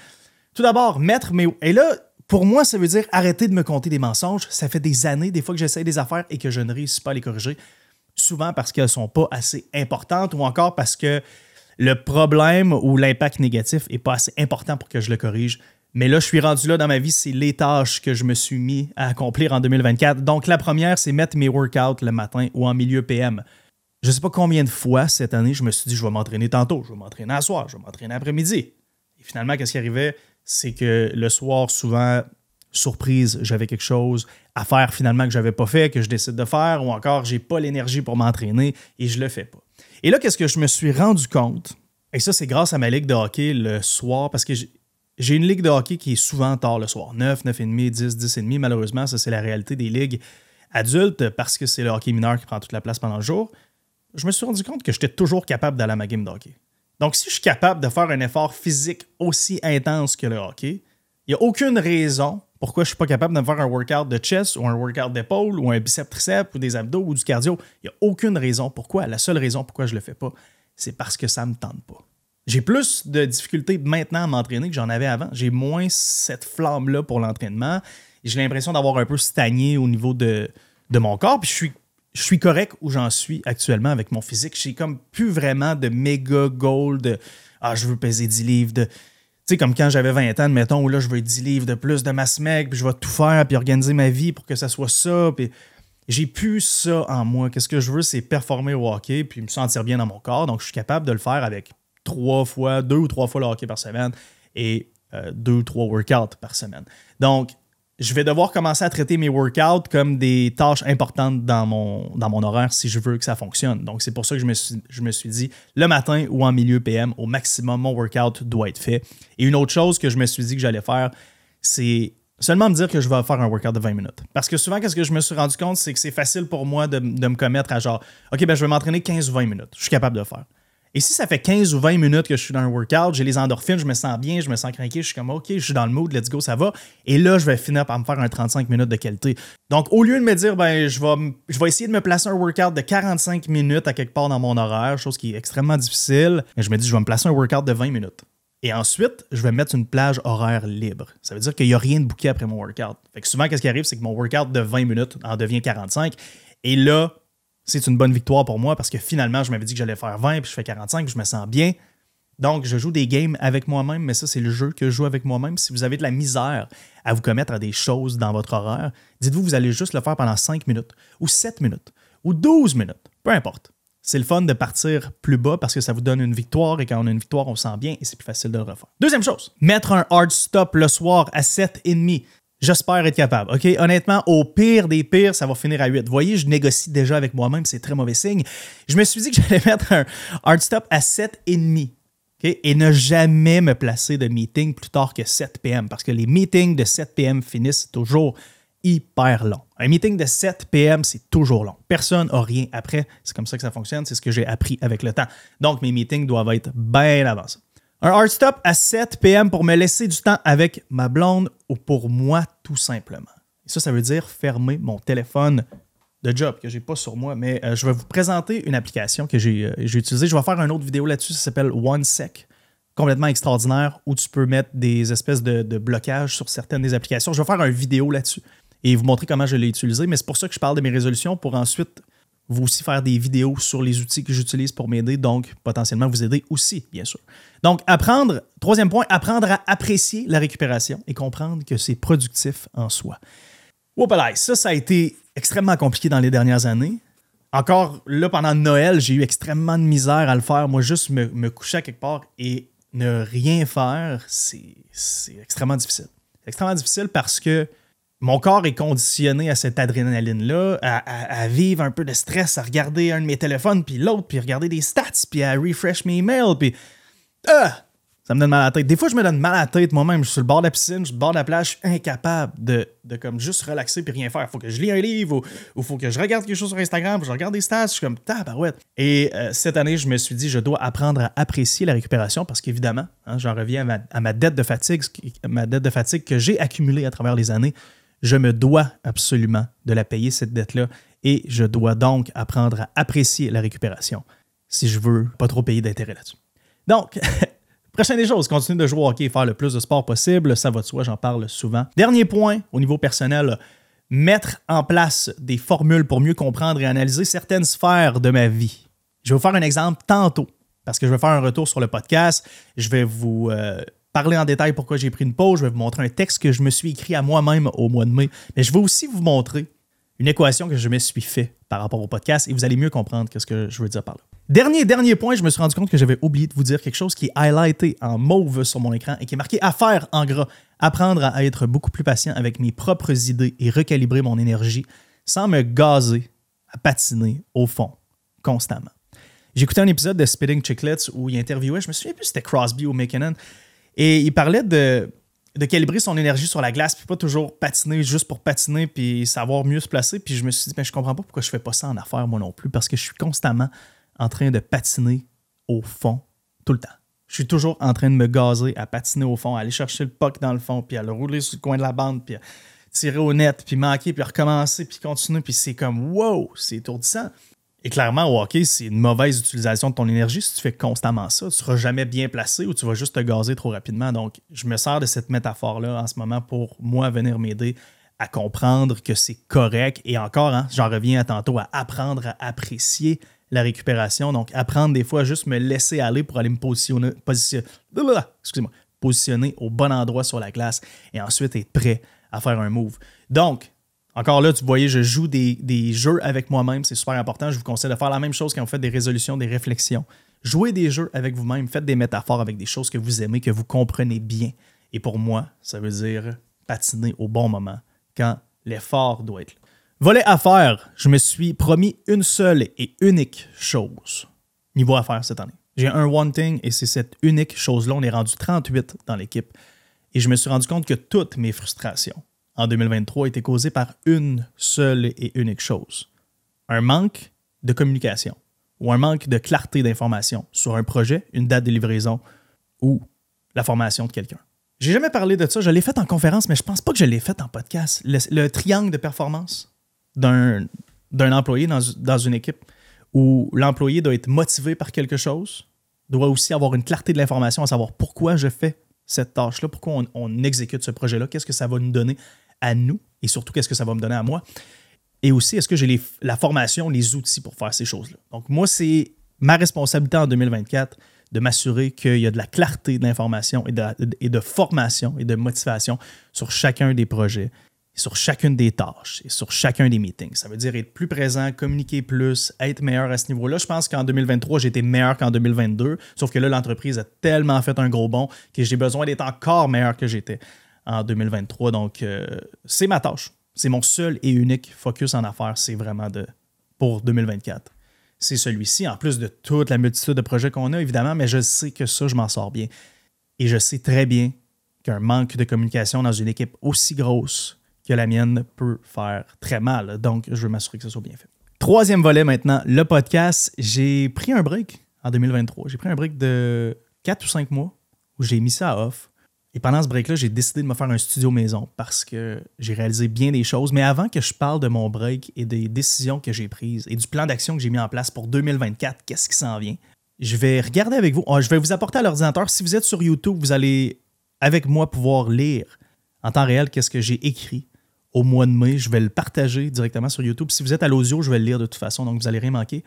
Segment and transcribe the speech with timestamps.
[0.53, 1.47] Tout d'abord, mettre mes...
[1.63, 1.95] Et là,
[2.27, 4.45] pour moi, ça veut dire arrêter de me compter des mensonges.
[4.51, 7.01] Ça fait des années, des fois que j'essaie des affaires et que je ne réussis
[7.01, 7.57] pas à les corriger.
[8.15, 11.23] Souvent parce qu'elles ne sont pas assez importantes ou encore parce que
[11.79, 15.59] le problème ou l'impact négatif n'est pas assez important pour que je le corrige.
[15.95, 18.35] Mais là, je suis rendu là dans ma vie, c'est les tâches que je me
[18.35, 20.21] suis mis à accomplir en 2024.
[20.21, 23.43] Donc, la première, c'est mettre mes workouts le matin ou en milieu PM.
[24.05, 26.11] Je ne sais pas combien de fois cette année, je me suis dit, je vais
[26.11, 28.57] m'entraîner tantôt, je vais m'entraîner à soir, je vais m'entraîner après-midi.
[29.19, 30.15] Et finalement, qu'est-ce qui arrivait?
[30.43, 32.21] C'est que le soir, souvent,
[32.71, 36.35] surprise, j'avais quelque chose à faire finalement que je n'avais pas fait, que je décide
[36.35, 39.57] de faire, ou encore, j'ai pas l'énergie pour m'entraîner et je le fais pas.
[40.03, 41.73] Et là, qu'est-ce que je me suis rendu compte?
[42.13, 45.47] Et ça, c'est grâce à ma ligue de hockey le soir, parce que j'ai une
[45.47, 47.15] ligue de hockey qui est souvent tard le soir.
[47.15, 48.59] 9, 9,5, 10, 10,5.
[48.59, 50.21] Malheureusement, ça, c'est la réalité des ligues
[50.71, 53.51] adultes parce que c'est le hockey mineur qui prend toute la place pendant le jour.
[54.15, 56.55] Je me suis rendu compte que j'étais toujours capable d'aller à ma game de hockey.
[56.99, 60.83] Donc, si je suis capable de faire un effort physique aussi intense que le hockey,
[61.27, 64.07] il n'y a aucune raison pourquoi je ne suis pas capable de faire un workout
[64.07, 67.23] de chest ou un workout d'épaule ou un bicep triceps ou des abdos ou du
[67.23, 67.57] cardio.
[67.83, 69.07] Il n'y a aucune raison pourquoi.
[69.07, 70.31] La seule raison pourquoi je ne le fais pas,
[70.75, 72.03] c'est parce que ça ne me tente pas.
[72.47, 75.29] J'ai plus de difficultés maintenant à m'entraîner que j'en avais avant.
[75.31, 77.81] J'ai moins cette flamme-là pour l'entraînement.
[78.23, 80.49] J'ai l'impression d'avoir un peu stagné au niveau de,
[80.89, 81.39] de mon corps.
[81.39, 81.73] Puis je suis,
[82.15, 84.57] je suis correct où j'en suis actuellement avec mon physique.
[84.59, 87.19] J'ai comme plus vraiment de méga goal de
[87.59, 88.73] Ah, je veux peser 10 livres.
[88.73, 88.91] De, tu
[89.45, 92.03] sais, comme quand j'avais 20 ans, mettons, où là, je veux 10 livres de plus
[92.03, 94.69] de ma SMEC, puis je vais tout faire, puis organiser ma vie pour que ça
[94.69, 95.31] soit ça.
[95.35, 95.51] Puis
[96.07, 97.49] j'ai plus ça en moi.
[97.49, 100.47] Qu'est-ce que je veux, c'est performer au hockey, puis me sentir bien dans mon corps.
[100.47, 101.71] Donc, je suis capable de le faire avec
[102.05, 104.11] trois fois, deux ou trois fois le hockey par semaine
[104.55, 106.85] et euh, deux ou trois workouts par semaine.
[107.19, 107.51] Donc,
[107.97, 112.29] je vais devoir commencer à traiter mes workouts comme des tâches importantes dans mon, dans
[112.29, 113.85] mon horaire si je veux que ça fonctionne.
[113.85, 116.45] Donc, c'est pour ça que je me, suis, je me suis dit, le matin ou
[116.45, 119.01] en milieu PM, au maximum, mon workout doit être fait.
[119.37, 121.11] Et une autre chose que je me suis dit que j'allais faire,
[121.61, 124.23] c'est seulement me dire que je vais faire un workout de 20 minutes.
[124.33, 126.65] Parce que souvent, qu'est-ce que je me suis rendu compte, c'est que c'est facile pour
[126.65, 128.03] moi de, de, me commettre à genre,
[128.33, 129.69] OK, ben, je vais m'entraîner 15 ou 20 minutes.
[129.77, 130.43] Je suis capable de le faire.
[130.97, 133.25] Et si ça fait 15 ou 20 minutes que je suis dans un workout, j'ai
[133.25, 135.59] les endorphines, je me sens bien, je me sens craqué, je suis comme OK, je
[135.59, 136.71] suis dans le mood, let's go, ça va.
[137.05, 139.35] Et là, je vais finir par me faire un 35 minutes de qualité.
[139.69, 142.73] Donc, au lieu de me dire, ben, je vais, essayer de me placer un workout
[142.73, 146.69] de 45 minutes à quelque part dans mon horaire, chose qui est extrêmement difficile, je
[146.69, 148.23] me dis, je vais me placer un workout de 20 minutes.
[148.63, 151.07] Et ensuite, je vais mettre une plage horaire libre.
[151.21, 152.95] Ça veut dire qu'il n'y a rien de bouquet après mon workout.
[153.13, 155.61] Fait que souvent, qu'est-ce qui arrive, c'est que mon workout de 20 minutes en devient
[155.61, 156.13] 45.
[156.63, 157.13] Et là,
[157.65, 160.17] c'est une bonne victoire pour moi parce que finalement, je m'avais dit que j'allais faire
[160.17, 161.73] 20, puis je fais 45, puis je me sens bien.
[162.37, 165.05] Donc, je joue des games avec moi-même, mais ça, c'est le jeu que je joue
[165.05, 165.57] avec moi-même.
[165.57, 166.67] Si vous avez de la misère
[167.05, 170.15] à vous commettre à des choses dans votre horaire, dites-vous, vous allez juste le faire
[170.15, 173.71] pendant 5 minutes, ou 7 minutes, ou 12 minutes, peu importe.
[174.01, 176.85] C'est le fun de partir plus bas parce que ça vous donne une victoire et
[176.85, 178.89] quand on a une victoire, on sent bien et c'est plus facile de le refaire.
[178.99, 182.23] Deuxième chose, mettre un hard stop le soir à 7,5.
[182.61, 183.51] J'espère être capable.
[183.51, 183.67] OK?
[183.77, 186.05] Honnêtement, au pire des pires, ça va finir à 8.
[186.05, 188.43] Vous voyez, je négocie déjà avec moi-même, c'est très mauvais signe.
[188.87, 190.05] Je me suis dit que j'allais mettre un
[190.43, 191.89] hard stop à 7,5.
[192.43, 192.57] OK?
[192.63, 195.89] Et ne jamais me placer de meeting plus tard que 7 p.m.
[195.89, 197.41] parce que les meetings de 7 p.m.
[197.41, 198.35] finissent toujours
[198.85, 199.61] hyper long.
[199.77, 201.75] Un meeting de 7 p.m., c'est toujours long.
[201.87, 203.07] Personne n'a rien après.
[203.23, 204.05] C'est comme ça que ça fonctionne.
[204.05, 205.25] C'est ce que j'ai appris avec le temps.
[205.59, 207.59] Donc, mes meetings doivent être bien avancés.
[208.05, 209.49] Un hard stop à 7 p.m.
[209.49, 213.25] pour me laisser du temps avec ma blonde ou pour moi tout simplement.
[213.65, 215.63] Et ça, ça veut dire fermer mon téléphone
[216.21, 219.25] de job que j'ai pas sur moi, mais euh, je vais vous présenter une application
[219.25, 220.27] que j'ai euh, utilisée.
[220.27, 222.47] Je vais faire une autre vidéo là-dessus, ça s'appelle OneSec,
[222.93, 227.33] complètement extraordinaire, où tu peux mettre des espèces de, de blocages sur certaines des applications.
[227.33, 228.41] Je vais faire une vidéo là-dessus
[228.83, 230.81] et vous montrer comment je l'ai utilisé, mais c'est pour ça que je parle de
[230.81, 232.03] mes résolutions pour ensuite
[232.47, 236.23] vous aussi faire des vidéos sur les outils que j'utilise pour m'aider, donc potentiellement vous
[236.23, 237.19] aider aussi, bien sûr.
[237.63, 242.89] Donc, apprendre, troisième point, apprendre à apprécier la récupération et comprendre que c'est productif en
[242.89, 243.19] soi.
[243.97, 246.99] Whoopalaï, ça, ça a été extrêmement compliqué dans les dernières années.
[247.51, 250.67] Encore là, pendant Noël, j'ai eu extrêmement de misère à le faire.
[250.67, 254.75] Moi, juste me, me coucher à quelque part et ne rien faire, c'est
[255.41, 256.07] extrêmement difficile.
[256.43, 257.67] C'est extrêmement difficile parce que
[258.25, 263.11] mon corps est conditionné à cette adrénaline-là, à, vivre un peu de stress, à regarder
[263.11, 266.55] un de mes téléphones, puis l'autre, puis regarder des stats, puis à refresh mes emails,
[266.59, 266.75] puis.
[267.47, 267.85] Ah!
[268.27, 268.87] Ça me donne mal à la tête.
[268.87, 270.23] Des fois, je me donne mal à la tête moi-même.
[270.23, 271.65] Je suis sur le bord de la piscine, je suis le bord de la plage,
[271.83, 272.87] je suis incapable de,
[273.21, 274.49] comme juste relaxer puis rien faire.
[274.49, 275.43] Faut que je lis un livre
[275.75, 277.91] ou il faut que je regarde quelque chose sur Instagram, je regarde des stats, je
[277.91, 278.79] suis comme tabarouette.
[278.97, 282.45] Et euh, cette année, je me suis dit, je dois apprendre à apprécier la récupération
[282.45, 285.03] parce qu'évidemment, hein, j'en reviens à ma, dette de fatigue,
[285.47, 287.75] ma dette de fatigue que j'ai accumulée à travers les années.
[288.21, 290.87] Je me dois absolument de la payer, cette dette-là,
[291.23, 294.23] et je dois donc apprendre à apprécier la récupération
[294.67, 296.37] si je veux pas trop payer d'intérêt là-dessus.
[296.87, 297.19] Donc,
[297.95, 300.57] Prochaine des choses, continuer de jouer au hockey et faire le plus de sport possible,
[300.57, 301.85] ça va de soi, j'en parle souvent.
[301.95, 303.57] Dernier point, au niveau personnel,
[304.09, 308.85] mettre en place des formules pour mieux comprendre et analyser certaines sphères de ma vie.
[309.23, 310.47] Je vais vous faire un exemple tantôt,
[310.83, 312.45] parce que je vais faire un retour sur le podcast.
[312.75, 313.81] Je vais vous euh,
[314.15, 315.59] parler en détail pourquoi j'ai pris une pause.
[315.59, 318.05] Je vais vous montrer un texte que je me suis écrit à moi-même au mois
[318.05, 318.29] de mai.
[318.55, 319.65] Mais je vais aussi vous montrer
[320.19, 322.89] une équation que je me suis fait par rapport au podcast et vous allez mieux
[322.89, 324.21] comprendre ce que je veux dire par là.
[324.47, 326.95] Dernier, dernier point, je me suis rendu compte que j'avais oublié de vous dire quelque
[326.95, 330.07] chose qui est highlighté en mauve sur mon écran et qui est marqué à faire
[330.13, 330.47] en gras.
[330.79, 334.85] Apprendre à être beaucoup plus patient avec mes propres idées et recalibrer mon énergie
[335.25, 336.29] sans me gazer
[336.69, 337.91] à patiner au fond
[338.41, 338.91] constamment.
[339.55, 342.85] J'écoutais un épisode de Spitting Chicklets où il interviewait, je me souviens plus c'était Crosby
[342.85, 343.33] ou McKinnon,
[343.95, 345.09] et il parlait de,
[345.69, 349.63] calibrer son énergie sur la glace, puis pas toujours patiner juste pour patiner, puis savoir
[349.63, 350.19] mieux se placer.
[350.19, 351.97] Puis je me suis dit, ben, je comprends pas pourquoi je fais pas ça en
[351.97, 353.69] affaires moi non plus, parce que je suis constamment
[354.19, 355.25] en train de patiner
[355.67, 356.21] au fond
[356.65, 356.89] tout le temps.
[357.27, 360.03] Je suis toujours en train de me gazer à patiner au fond, à aller chercher
[360.03, 362.23] le puck dans le fond, puis à le rouler sur le coin de la bande,
[362.25, 362.39] puis à
[362.91, 367.29] tirer au net, puis manquer, puis recommencer, puis continuer, puis c'est comme wow, c'est étourdissant.
[367.85, 371.29] Et clairement, au hockey, c'est une mauvaise utilisation de ton énergie si tu fais constamment
[371.29, 371.41] ça.
[371.41, 374.11] Tu ne seras jamais bien placé ou tu vas juste te gazer trop rapidement.
[374.11, 377.75] Donc, je me sers de cette métaphore-là en ce moment pour moi venir m'aider
[378.17, 380.01] à comprendre que c'est correct.
[380.03, 383.19] Et encore, hein, j'en reviens à tantôt à apprendre à apprécier
[383.51, 384.33] la récupération.
[384.33, 387.11] Donc, apprendre des fois à juste me laisser aller pour aller me positionner,
[388.99, 390.81] positionner au bon endroit sur la glace
[391.13, 392.01] et ensuite être prêt
[392.31, 392.97] à faire un move.
[393.29, 393.71] Donc,
[394.15, 397.51] encore là, tu voyez, je joue des, jeux avec moi-même, c'est super important.
[397.51, 400.05] Je vous conseille de faire la même chose quand vous faites des résolutions, des réflexions.
[400.41, 403.51] Jouez des jeux avec vous-même, faites des métaphores avec des choses que vous aimez, que
[403.51, 404.51] vous comprenez bien.
[404.93, 407.79] Et pour moi, ça veut dire patiner au bon moment,
[408.15, 409.59] quand l'effort doit être là.
[409.99, 414.27] Volet affaires, je me suis promis une seule et unique chose
[414.75, 415.53] niveau affaires cette année.
[415.77, 417.95] J'ai un one thing et c'est cette unique chose-là.
[417.95, 419.51] On est rendu 38 dans l'équipe.
[420.13, 422.21] Et je me suis rendu compte que toutes mes frustrations
[422.55, 426.09] en 2023 étaient causées par une seule et unique chose.
[426.69, 427.31] Un manque
[427.63, 428.35] de communication
[428.79, 432.19] ou un manque de clarté d'information sur un projet, une date de livraison
[432.81, 433.01] ou
[433.55, 434.39] la formation de quelqu'un.
[434.79, 435.61] J'ai jamais parlé de ça.
[435.61, 438.01] Je l'ai fait en conférence, mais je pense pas que je l'ai fait en podcast.
[438.05, 439.73] le triangle de performance
[440.15, 440.67] d'un
[441.31, 442.57] employé dans, dans, une équipe
[443.13, 445.65] où l'employé doit être motivé par quelque chose,
[446.09, 450.03] doit aussi avoir une clarté de l'information à savoir pourquoi je fais cette tâche-là, pourquoi
[450.13, 452.17] on, exécute ce projet-là, qu'est-ce que ça va nous donner
[452.61, 454.43] à nous et surtout qu'est-ce que ça va me donner à moi?
[455.23, 458.17] Et aussi, est-ce que j'ai la formation, les outils pour faire ces choses-là?
[458.31, 460.97] Donc moi, c'est ma responsabilité en 2024
[461.31, 463.83] de m'assurer qu'il y a de la clarté d'information et de,
[464.21, 465.97] et de formation et de motivation
[466.31, 467.51] sur chacun des projets
[467.95, 470.35] sur chacune des tâches et sur chacun des meetings.
[470.35, 473.57] Ça veut dire être plus présent, communiquer plus, être meilleur à ce niveau-là.
[473.57, 477.61] Je pense qu'en 2023, j'ai été meilleur qu'en 2022, sauf que là, l'entreprise a tellement
[477.61, 480.39] fait un gros bond que j'ai besoin d'être encore meilleur que j'étais
[480.85, 481.71] en 2023.
[481.71, 482.25] Donc, euh,
[482.65, 483.31] c'est ma tâche.
[483.53, 486.27] C'est mon seul et unique focus en affaires, c'est vraiment de
[486.77, 487.71] pour 2024.
[488.19, 491.41] C'est celui-ci, en plus de toute la multitude de projets qu'on a, évidemment, mais je
[491.41, 492.67] sais que ça, je m'en sors bien.
[493.39, 494.31] Et je sais très bien
[494.83, 499.59] qu'un manque de communication dans une équipe aussi grosse que la mienne peut faire très
[499.59, 499.99] mal.
[499.99, 501.29] Donc, je veux m'assurer que ça soit bien fait.
[501.59, 503.53] Troisième volet maintenant, le podcast.
[503.57, 505.69] J'ai pris un break en 2023.
[505.69, 507.77] J'ai pris un break de 4 ou 5 mois
[508.19, 509.09] où j'ai mis ça off.
[509.55, 512.73] Et pendant ce break-là, j'ai décidé de me faire un studio maison parce que j'ai
[512.73, 513.71] réalisé bien des choses.
[513.71, 516.97] Mais avant que je parle de mon break et des décisions que j'ai prises et
[516.97, 519.77] du plan d'action que j'ai mis en place pour 2024, qu'est-ce qui s'en vient,
[520.19, 521.23] je vais regarder avec vous.
[521.25, 522.49] Ah, je vais vous apporter à l'ordinateur.
[522.49, 524.01] Si vous êtes sur YouTube, vous allez
[524.41, 525.79] avec moi pouvoir lire
[526.21, 527.69] en temps réel qu'est-ce que j'ai écrit
[528.11, 528.77] au mois de mai.
[528.77, 530.51] Je vais le partager directement sur YouTube.
[530.51, 532.39] Si vous êtes à l'audio, je vais le lire de toute façon, donc vous n'allez
[532.39, 532.83] rien manquer.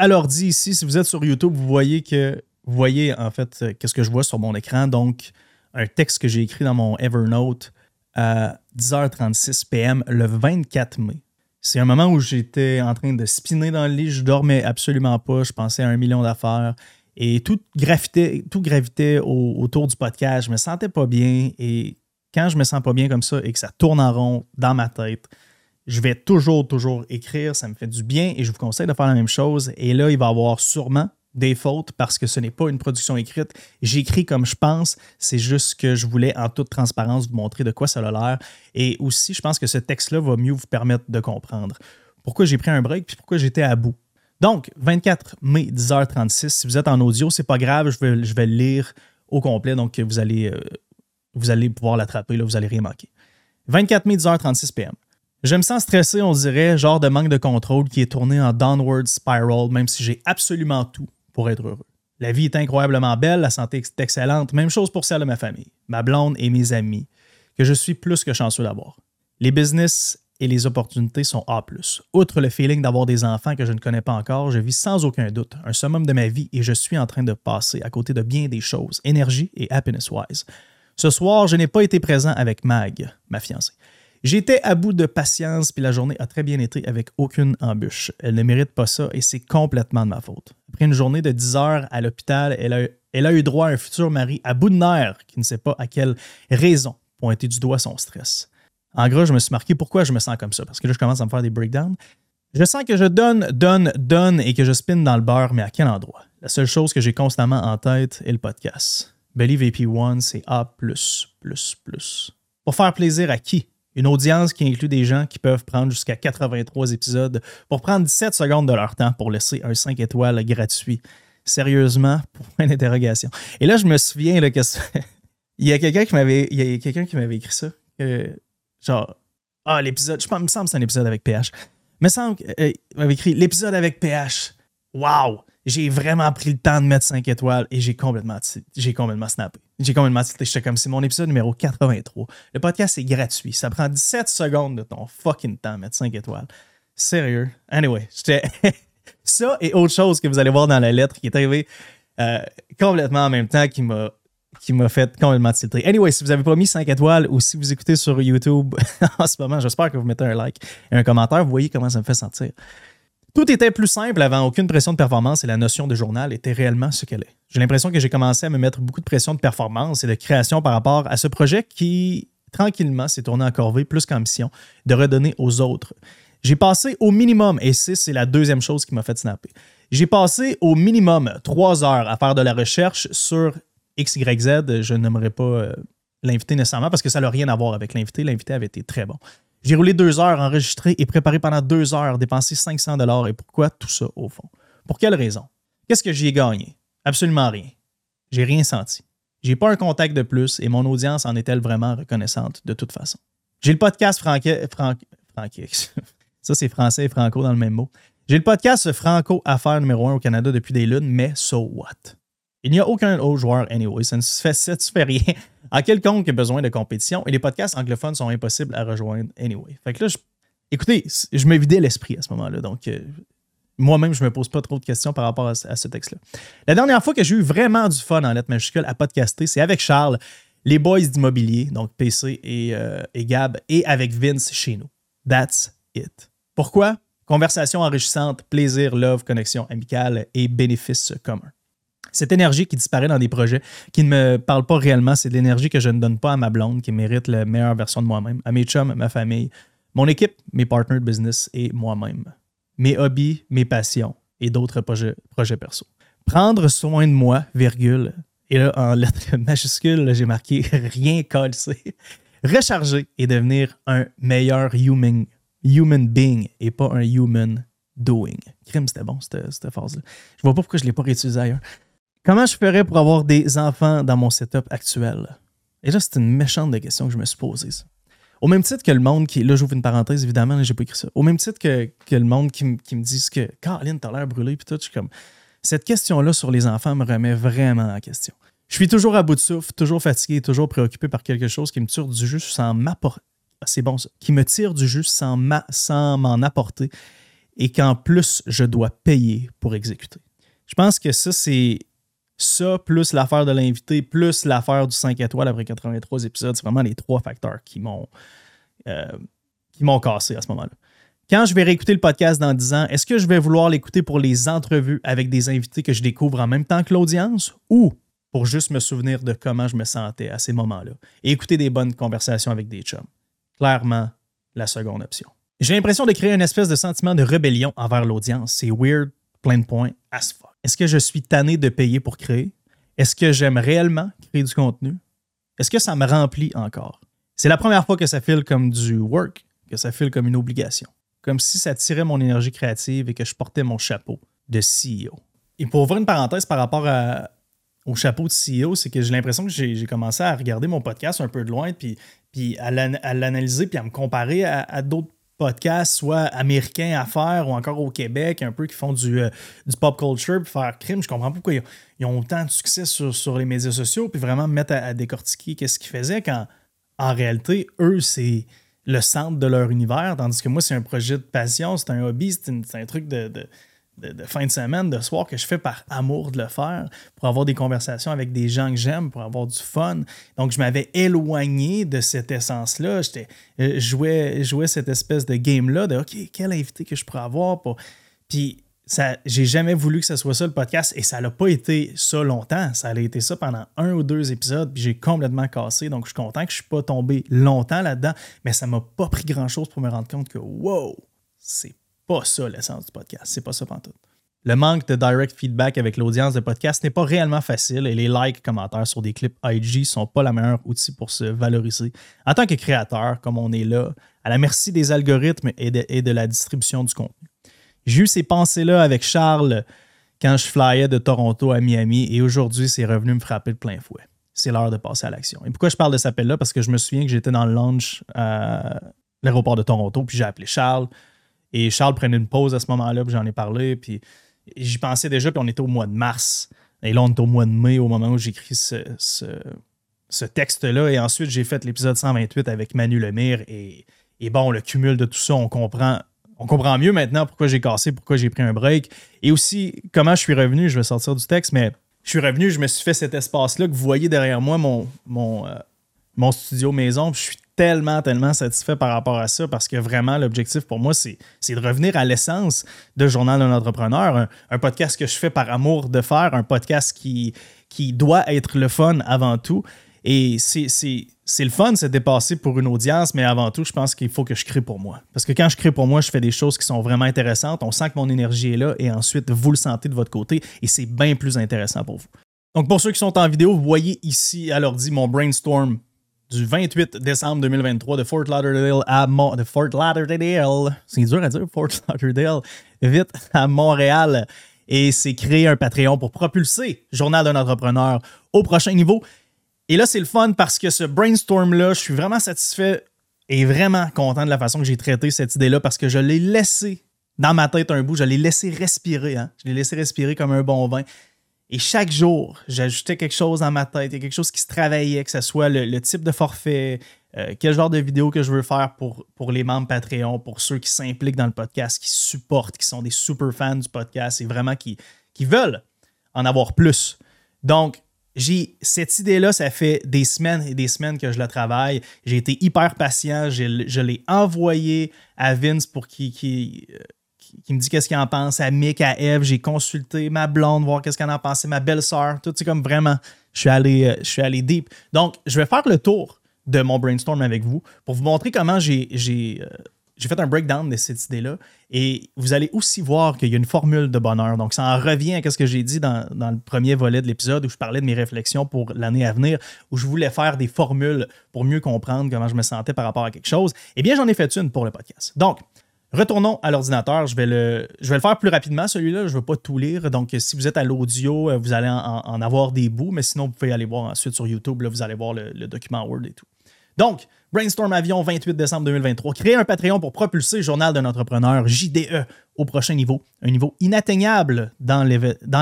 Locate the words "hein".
509.16-509.30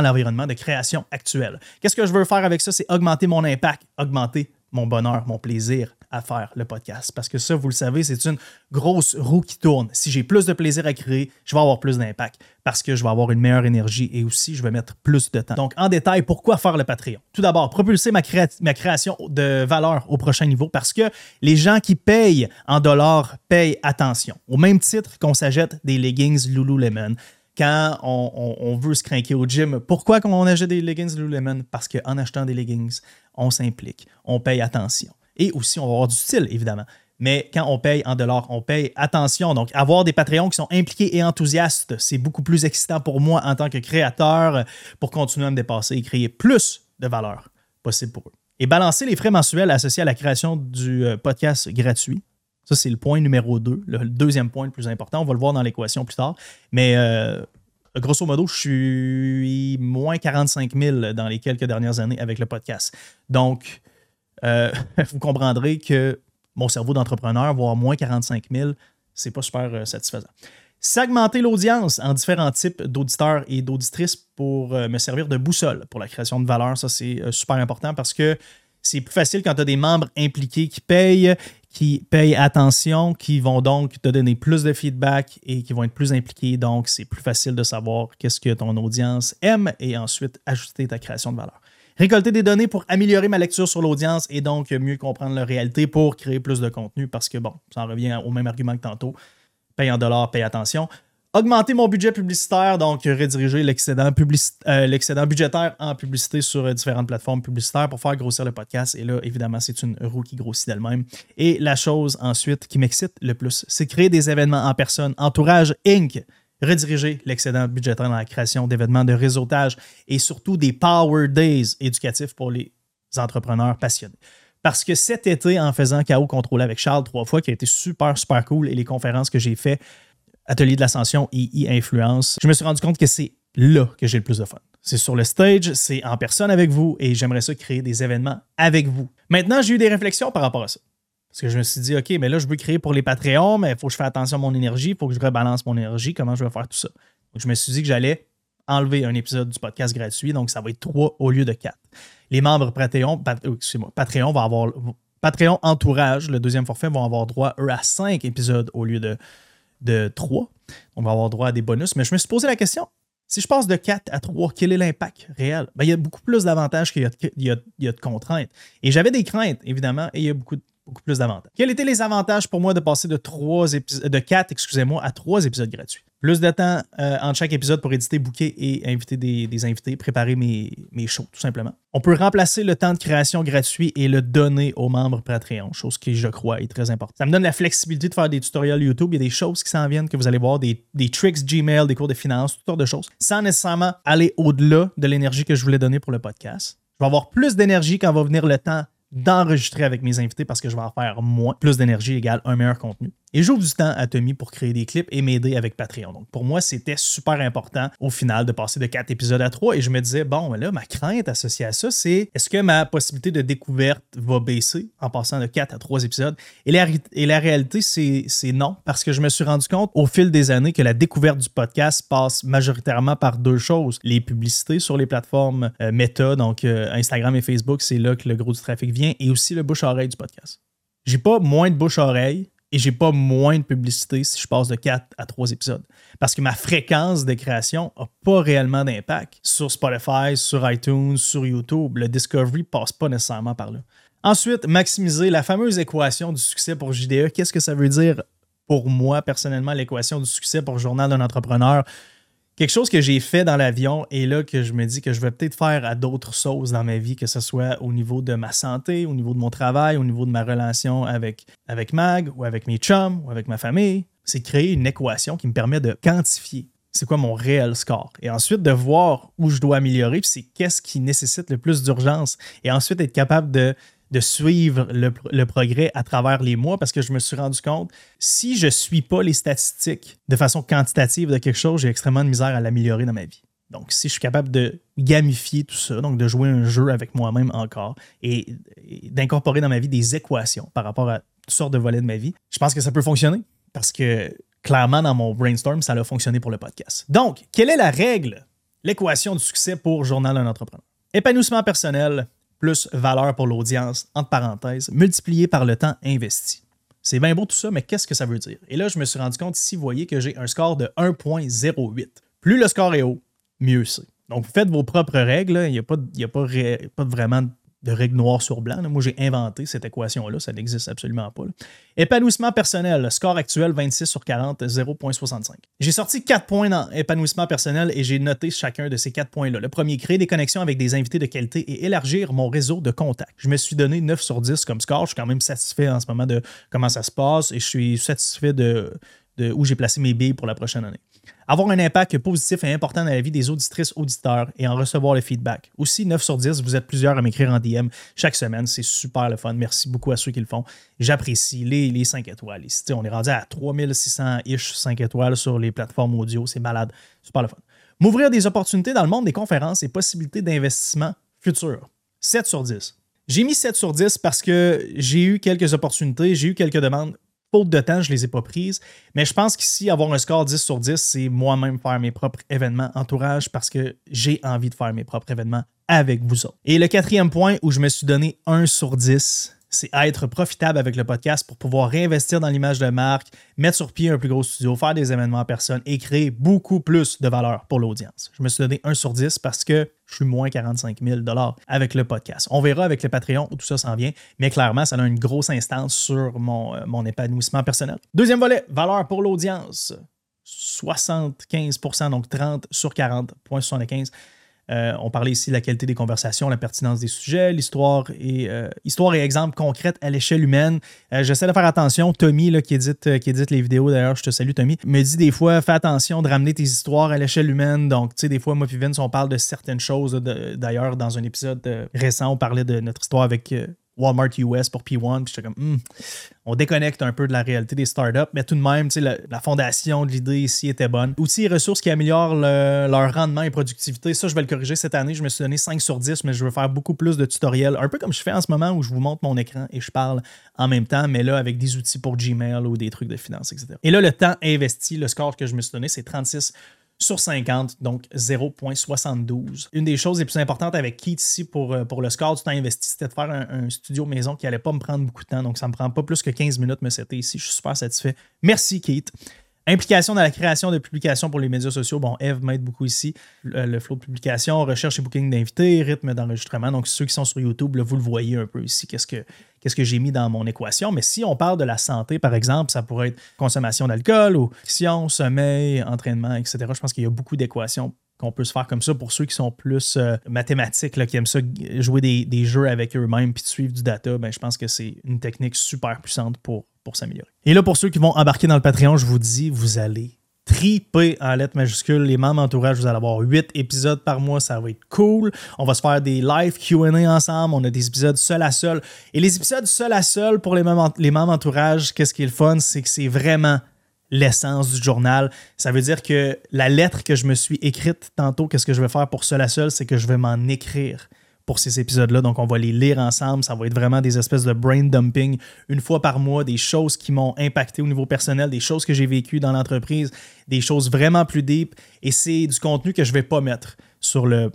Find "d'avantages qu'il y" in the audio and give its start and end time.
166.45-167.51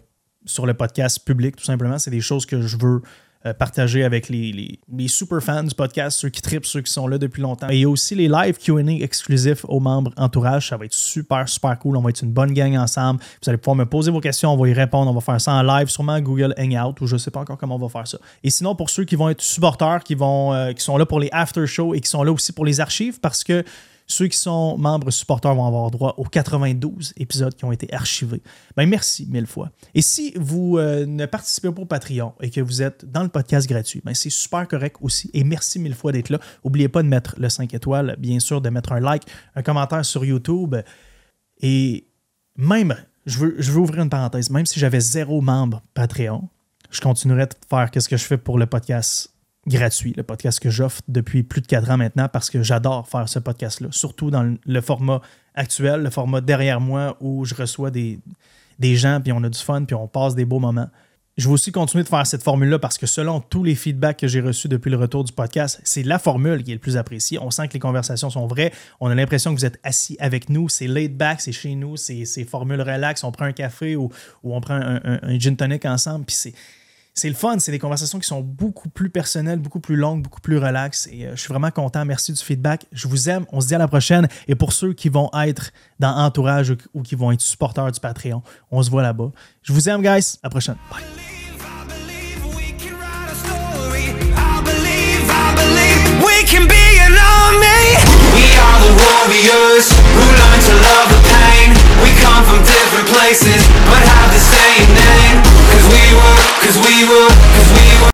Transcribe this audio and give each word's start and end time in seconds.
sur 0.45 0.65
le 0.65 0.73
podcast 0.73 1.25
public, 1.25 1.55
tout 1.55 1.63
simplement. 1.63 1.97
C'est 1.97 2.11
des 2.11 2.21
choses 2.21 2.45
que 2.45 2.61
je 2.61 2.77
veux 2.77 3.01
euh, 3.45 3.53
partager 3.53 4.03
avec 4.03 4.29
les, 4.29 4.79
super 5.07 5.41
fans 5.41 5.63
du 5.63 5.73
podcast, 5.73 6.19
ceux 6.19 6.29
qui 6.29 6.41
tripent, 6.41 6.65
ceux 6.65 6.81
qui 6.81 6.91
sont 6.91 7.07
là 7.07 7.17
depuis 7.17 7.41
longtemps. 7.41 7.69
Et 7.69 7.85
aussi 7.85 8.13
les 8.13 8.27
live 8.27 8.57
QA 8.59 8.81
exclusifs 9.01 9.65
aux 9.67 9.79
membres 9.79 10.11
entourage. 10.15 10.69
Ça 10.69 10.77
va 10.77 10.85
être 10.85 10.93
super, 10.93 11.49
super 11.49 11.77
cool. 11.79 11.97
On 11.97 12.01
va 12.01 12.11
être 12.11 12.21
une 12.21 12.31
bonne 12.31 12.53
gang 12.53 12.77
ensemble. 12.77 13.19
Vous 13.41 13.49
allez 13.49 13.57
pouvoir 13.57 13.75
me 13.75 13.85
poser 13.85 14.11
vos 14.11 14.19
questions, 14.19 14.53
on 14.53 14.57
va 14.57 14.69
y 14.69 14.73
répondre. 14.73 15.09
On 15.09 15.13
va 15.13 15.21
faire 15.21 15.41
ça 15.41 15.53
en 15.53 15.63
live, 15.63 15.87
sûrement 15.87 16.19
Google 16.19 16.53
Hangout 16.57 17.01
ou 17.01 17.07
je 17.07 17.13
ne 17.13 17.17
sais 17.17 17.31
pas 17.31 17.39
encore 17.39 17.57
comment 17.57 17.75
on 17.75 17.79
va 17.79 17.89
faire 17.89 18.07
ça. 18.07 18.19
Et 18.43 18.51
sinon, 18.51 18.75
pour 18.75 18.89
ceux 18.89 19.05
qui 19.05 19.15
vont 19.15 19.29
être 19.29 19.41
supporters, 19.41 20.03
qui, 20.03 20.13
vont, 20.13 20.53
euh, 20.53 20.73
qui 20.73 20.83
sont 20.83 20.97
là 20.97 21.07
pour 21.07 21.19
les 21.19 21.29
after 21.31 21.65
shows 21.65 21.95
et 21.95 21.99
qui 21.99 22.09
sont 22.09 22.23
là 22.23 22.31
aussi 22.31 22.51
pour 22.51 22.65
les 22.65 22.79
archives, 22.79 23.19
parce 23.19 23.43
que 23.43 23.63
ceux 24.07 24.27
qui 24.27 24.37
sont 24.37 24.77
membres 24.77 25.11
supporters 25.11 25.53
vont 25.55 25.65
avoir 25.65 25.89
droit 25.91 26.15
aux 26.17 26.25
92 26.25 27.13
épisodes 27.17 27.55
qui 27.55 27.65
ont 27.65 27.71
été 27.71 27.91
archivés. 27.93 28.41
Ben, 28.75 28.87
merci 28.87 29.27
mille 29.29 29.47
fois. 29.47 29.71
Et 29.93 30.01
si 30.01 30.33
vous 30.35 30.77
euh, 30.77 31.05
ne 31.05 31.25
participez 31.25 31.71
pas 31.71 31.81
au 31.81 31.85
Patreon 31.85 32.33
et 32.41 32.49
que 32.49 32.61
vous 32.61 32.81
êtes 32.81 33.05
dans 33.09 33.23
le 33.23 33.29
podcast 33.29 33.67
gratuit, 33.67 34.01
ben, 34.03 34.13
c'est 34.13 34.29
super 34.29 34.67
correct 34.67 34.97
aussi. 35.01 35.29
Et 35.33 35.43
merci 35.43 35.79
mille 35.79 35.95
fois 35.95 36.11
d'être 36.11 36.29
là. 36.29 36.39
N'oubliez 36.63 36.89
pas 36.89 37.03
de 37.03 37.07
mettre 37.07 37.35
le 37.37 37.49
5 37.49 37.73
étoiles, 37.73 38.15
bien 38.19 38.39
sûr, 38.39 38.61
de 38.61 38.69
mettre 38.69 38.91
un 38.91 38.99
like, 38.99 39.23
un 39.55 39.61
commentaire 39.63 40.03
sur 40.05 40.25
YouTube. 40.25 40.75
Et 41.61 42.07
même, 42.57 42.95
je 43.25 43.37
veux, 43.39 43.55
je 43.59 43.71
veux 43.71 43.79
ouvrir 43.79 44.03
une 44.03 44.09
parenthèse, 44.09 44.49
même 44.49 44.65
si 44.65 44.79
j'avais 44.79 44.99
zéro 44.99 45.41
membre 45.41 45.81
Patreon, 45.93 46.49
je 46.89 46.99
continuerais 46.99 47.47
de 47.47 47.53
faire 47.69 47.89
ce 47.95 48.09
que 48.09 48.17
je 48.17 48.25
fais 48.25 48.37
pour 48.37 48.57
le 48.57 48.65
podcast 48.65 49.33
gratuit, 49.67 50.13
le 50.17 50.23
podcast 50.23 50.59
que 50.59 50.69
j'offre 50.69 51.01
depuis 51.07 51.43
plus 51.43 51.61
de 51.61 51.67
quatre 51.67 51.89
ans 51.91 51.97
maintenant 51.97 52.27
parce 52.27 52.49
que 52.49 52.63
j'adore 52.63 53.07
faire 53.07 53.29
ce 53.29 53.39
podcast-là, 53.39 53.89
surtout 53.91 54.31
dans 54.31 54.55
le 54.65 54.81
format 54.81 55.21
actuel, 55.53 56.01
le 56.01 56.09
format 56.09 56.41
derrière 56.41 56.81
moi 56.81 57.17
où 57.19 57.45
je 57.45 57.53
reçois 57.53 57.91
des, 57.91 58.19
gens, 58.81 59.21
puis 59.21 59.31
on 59.31 59.43
a 59.43 59.49
du 59.49 59.59
fun, 59.59 59.83
puis 59.85 59.95
on 59.95 60.07
passe 60.07 60.33
des 60.33 60.45
beaux 60.45 60.59
moments. 60.59 60.89
Je 61.37 61.47
vais 61.47 61.53
aussi 61.53 61.71
continuer 61.71 62.03
de 62.03 62.09
faire 62.09 62.27
cette 62.27 62.43
formule-là 62.43 62.77
parce 62.77 62.97
que 62.97 63.05
selon 63.05 63.39
tous 63.39 63.63
les 63.63 63.73
feedbacks 63.73 64.17
que 64.17 64.27
j'ai 64.27 64.41
reçus 64.41 64.67
depuis 64.67 64.91
le 64.91 64.97
retour 64.97 65.23
du 65.23 65.31
podcast, 65.31 65.79
c'est 65.83 66.03
la 66.03 66.19
formule 66.19 66.61
qui 66.63 66.71
est 66.71 66.75
le 66.75 66.79
plus 66.79 66.97
appréciée. 66.97 67.39
On 67.39 67.51
sent 67.51 67.69
que 67.69 67.73
les 67.73 67.79
conversations 67.79 68.29
sont 68.29 68.47
vraies. 68.47 68.73
On 68.99 69.09
a 69.09 69.15
l'impression 69.15 69.51
que 69.53 69.59
vous 69.59 69.65
êtes 69.65 69.79
assis 69.83 70.17
avec 70.19 70.49
nous. 70.49 70.67
C'est 70.67 70.87
laid 70.87 71.07
back, 71.07 71.39
c'est 71.39 71.53
chez 71.53 71.73
nous, 71.73 71.95
c'est 71.95 72.25
formule 72.43 72.81
relax. 72.81 73.23
On 73.23 73.31
prend 73.31 73.45
un 73.45 73.53
café 73.53 73.95
ou, 73.95 74.09
on 74.43 74.59
prend 74.59 74.75
un 74.75 75.39
gin 75.39 75.55
tonic 75.55 75.85
ensemble. 75.85 76.25
Puis 76.25 76.53
c'est 77.13 77.29
le 77.29 77.35
fun. 77.35 77.59
C'est 77.59 77.71
des 77.71 77.79
conversations 77.79 78.19
qui 78.19 78.27
sont 78.27 78.41
beaucoup 78.41 78.89
plus 78.89 79.09
personnelles, 79.09 79.59
beaucoup 79.59 79.79
plus 79.79 79.95
longues, 79.95 80.21
beaucoup 80.21 80.41
plus 80.41 80.57
relaxes. 80.57 81.07
Et 81.11 81.25
euh, 81.25 81.35
je 81.35 81.41
suis 81.41 81.49
vraiment 81.49 81.71
content. 81.71 82.05
Merci 82.05 82.33
du 82.33 82.41
feedback. 82.41 82.85
Je 82.91 83.07
vous 83.07 83.29
aime. 83.29 83.45
On 83.51 83.61
se 83.61 83.67
dit 83.67 83.75
à 83.75 83.77
la 83.77 83.87
prochaine. 83.87 84.27
Et 84.47 84.55
pour 84.55 84.73
ceux 84.73 84.93
qui 84.93 85.09
vont 85.09 85.29
être 85.43 85.71
dans 85.99 86.15
Entourage 86.15 86.75
ou, 86.93 87.01
qui 87.01 87.15
vont 87.15 87.31
être 87.31 87.41
supporters 87.41 87.91
du 87.91 87.99
Patreon, 87.99 88.41
on 88.71 88.81
se 88.81 88.89
voit 88.89 89.03
là-bas. 89.03 89.31
Je 89.61 89.73
vous 89.73 89.89
aime, 89.89 90.01
guys. 90.01 90.37
À 90.41 90.47
la 90.47 90.49
prochaine. 90.49 90.77
Bye. 90.89 91.01
Cause 106.61 106.77
we 106.77 107.03
will 107.09 107.27
cause 107.27 107.71
we 107.73 107.80